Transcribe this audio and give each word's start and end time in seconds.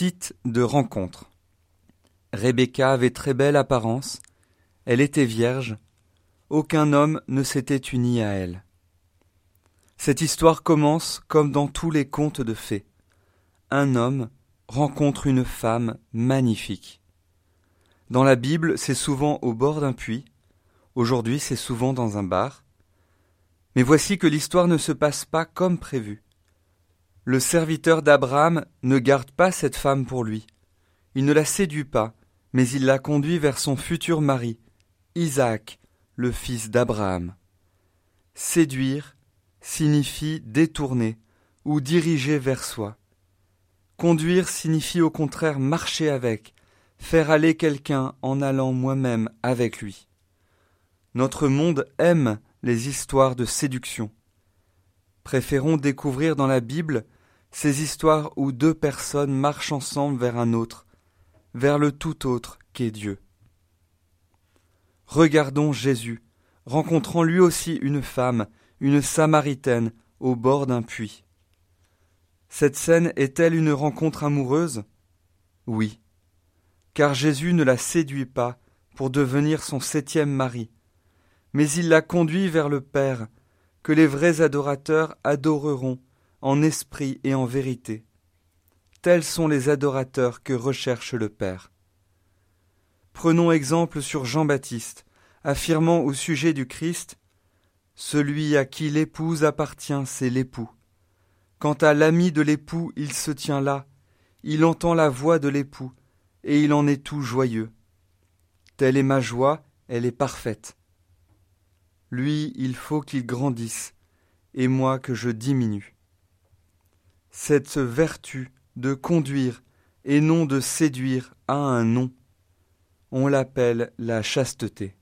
Site 0.00 0.34
de 0.46 0.62
rencontre. 0.62 1.28
Rebecca 2.32 2.90
avait 2.90 3.10
très 3.10 3.34
belle 3.34 3.54
apparence, 3.54 4.18
elle 4.86 5.02
était 5.02 5.26
vierge, 5.26 5.76
aucun 6.48 6.94
homme 6.94 7.20
ne 7.28 7.42
s'était 7.42 7.76
uni 7.76 8.22
à 8.22 8.28
elle. 8.28 8.64
Cette 9.98 10.22
histoire 10.22 10.62
commence 10.62 11.20
comme 11.28 11.52
dans 11.52 11.68
tous 11.68 11.90
les 11.90 12.08
contes 12.08 12.40
de 12.40 12.54
fées. 12.54 12.86
Un 13.70 13.94
homme 13.94 14.30
rencontre 14.68 15.26
une 15.26 15.44
femme 15.44 15.98
magnifique. 16.14 17.02
Dans 18.08 18.24
la 18.24 18.36
Bible, 18.36 18.78
c'est 18.78 18.94
souvent 18.94 19.38
au 19.42 19.52
bord 19.52 19.82
d'un 19.82 19.92
puits, 19.92 20.24
aujourd'hui 20.94 21.38
c'est 21.38 21.56
souvent 21.56 21.92
dans 21.92 22.16
un 22.16 22.22
bar. 22.22 22.64
Mais 23.76 23.82
voici 23.82 24.16
que 24.16 24.26
l'histoire 24.26 24.66
ne 24.66 24.78
se 24.78 24.92
passe 24.92 25.26
pas 25.26 25.44
comme 25.44 25.76
prévu. 25.76 26.22
Le 27.24 27.38
serviteur 27.38 28.02
d'Abraham 28.02 28.64
ne 28.82 28.98
garde 28.98 29.30
pas 29.30 29.52
cette 29.52 29.76
femme 29.76 30.06
pour 30.06 30.24
lui. 30.24 30.46
Il 31.14 31.26
ne 31.26 31.34
la 31.34 31.44
séduit 31.44 31.84
pas, 31.84 32.14
mais 32.54 32.66
il 32.68 32.86
la 32.86 32.98
conduit 32.98 33.38
vers 33.38 33.58
son 33.58 33.76
futur 33.76 34.22
mari, 34.22 34.58
Isaac, 35.14 35.78
le 36.16 36.32
fils 36.32 36.70
d'Abraham. 36.70 37.34
Séduire 38.34 39.16
signifie 39.60 40.40
détourner 40.40 41.18
ou 41.66 41.82
diriger 41.82 42.38
vers 42.38 42.64
soi. 42.64 42.96
Conduire 43.98 44.48
signifie 44.48 45.02
au 45.02 45.10
contraire 45.10 45.58
marcher 45.58 46.08
avec, 46.08 46.54
faire 46.96 47.30
aller 47.30 47.54
quelqu'un 47.54 48.14
en 48.22 48.40
allant 48.40 48.72
moi-même 48.72 49.28
avec 49.42 49.82
lui. 49.82 50.08
Notre 51.14 51.48
monde 51.48 51.86
aime 51.98 52.40
les 52.62 52.88
histoires 52.88 53.36
de 53.36 53.44
séduction 53.44 54.10
préférons 55.30 55.76
découvrir 55.76 56.36
dans 56.36 56.46
la 56.46 56.60
Bible 56.60 57.04
ces 57.50 57.82
histoires 57.82 58.32
où 58.36 58.52
deux 58.52 58.74
personnes 58.74 59.32
marchent 59.32 59.72
ensemble 59.72 60.18
vers 60.18 60.36
un 60.36 60.52
autre, 60.52 60.86
vers 61.54 61.78
le 61.78 61.92
tout 61.92 62.26
autre 62.26 62.58
qu'est 62.72 62.90
Dieu. 62.90 63.18
Regardons 65.06 65.72
Jésus, 65.72 66.22
rencontrant 66.66 67.22
lui 67.22 67.40
aussi 67.40 67.74
une 67.82 68.02
femme, 68.02 68.46
une 68.78 69.02
Samaritaine, 69.02 69.92
au 70.20 70.36
bord 70.36 70.66
d'un 70.66 70.82
puits. 70.82 71.24
Cette 72.48 72.76
scène 72.76 73.12
est-elle 73.16 73.54
une 73.54 73.72
rencontre 73.72 74.24
amoureuse? 74.24 74.84
Oui, 75.66 76.00
car 76.94 77.14
Jésus 77.14 77.54
ne 77.54 77.62
la 77.62 77.76
séduit 77.76 78.26
pas 78.26 78.58
pour 78.94 79.10
devenir 79.10 79.62
son 79.62 79.80
septième 79.80 80.30
mari, 80.30 80.70
mais 81.52 81.70
il 81.70 81.88
la 81.88 82.02
conduit 82.02 82.48
vers 82.48 82.68
le 82.68 82.80
Père, 82.80 83.28
que 83.82 83.92
les 83.92 84.06
vrais 84.06 84.40
adorateurs 84.40 85.16
adoreront 85.24 85.98
en 86.42 86.62
esprit 86.62 87.20
et 87.24 87.34
en 87.34 87.44
vérité. 87.44 88.04
Tels 89.02 89.24
sont 89.24 89.48
les 89.48 89.68
adorateurs 89.68 90.42
que 90.42 90.52
recherche 90.52 91.14
le 91.14 91.28
Père. 91.28 91.72
Prenons 93.12 93.50
exemple 93.50 94.02
sur 94.02 94.24
Jean-Baptiste, 94.24 95.04
affirmant 95.44 96.00
au 96.00 96.12
sujet 96.12 96.52
du 96.52 96.66
Christ 96.66 97.18
Celui 97.94 98.56
à 98.56 98.64
qui 98.64 98.90
l'épouse 98.90 99.44
appartient, 99.44 100.06
c'est 100.06 100.30
l'époux. 100.30 100.70
Quant 101.58 101.74
à 101.74 101.92
l'ami 101.92 102.32
de 102.32 102.40
l'époux, 102.40 102.92
il 102.96 103.12
se 103.12 103.30
tient 103.30 103.60
là, 103.60 103.86
il 104.42 104.64
entend 104.64 104.94
la 104.94 105.10
voix 105.10 105.38
de 105.38 105.48
l'époux, 105.48 105.92
et 106.44 106.62
il 106.62 106.72
en 106.72 106.86
est 106.86 107.04
tout 107.04 107.20
joyeux. 107.20 107.70
Telle 108.78 108.96
est 108.96 109.02
ma 109.02 109.20
joie, 109.20 109.62
elle 109.88 110.06
est 110.06 110.12
parfaite. 110.12 110.78
Lui, 112.10 112.54
il 112.56 112.74
faut 112.74 113.02
qu'il 113.02 113.26
grandisse, 113.26 113.94
et 114.54 114.68
moi 114.68 114.98
que 114.98 115.14
je 115.14 115.28
diminue. 115.28 115.94
Cette 117.30 117.76
vertu 117.76 118.50
de 118.76 118.94
conduire 118.94 119.62
et 120.04 120.20
non 120.20 120.46
de 120.46 120.60
séduire 120.60 121.34
a 121.46 121.54
un 121.54 121.84
nom. 121.84 122.10
On 123.12 123.28
l'appelle 123.28 123.92
la 123.98 124.22
chasteté. 124.22 124.96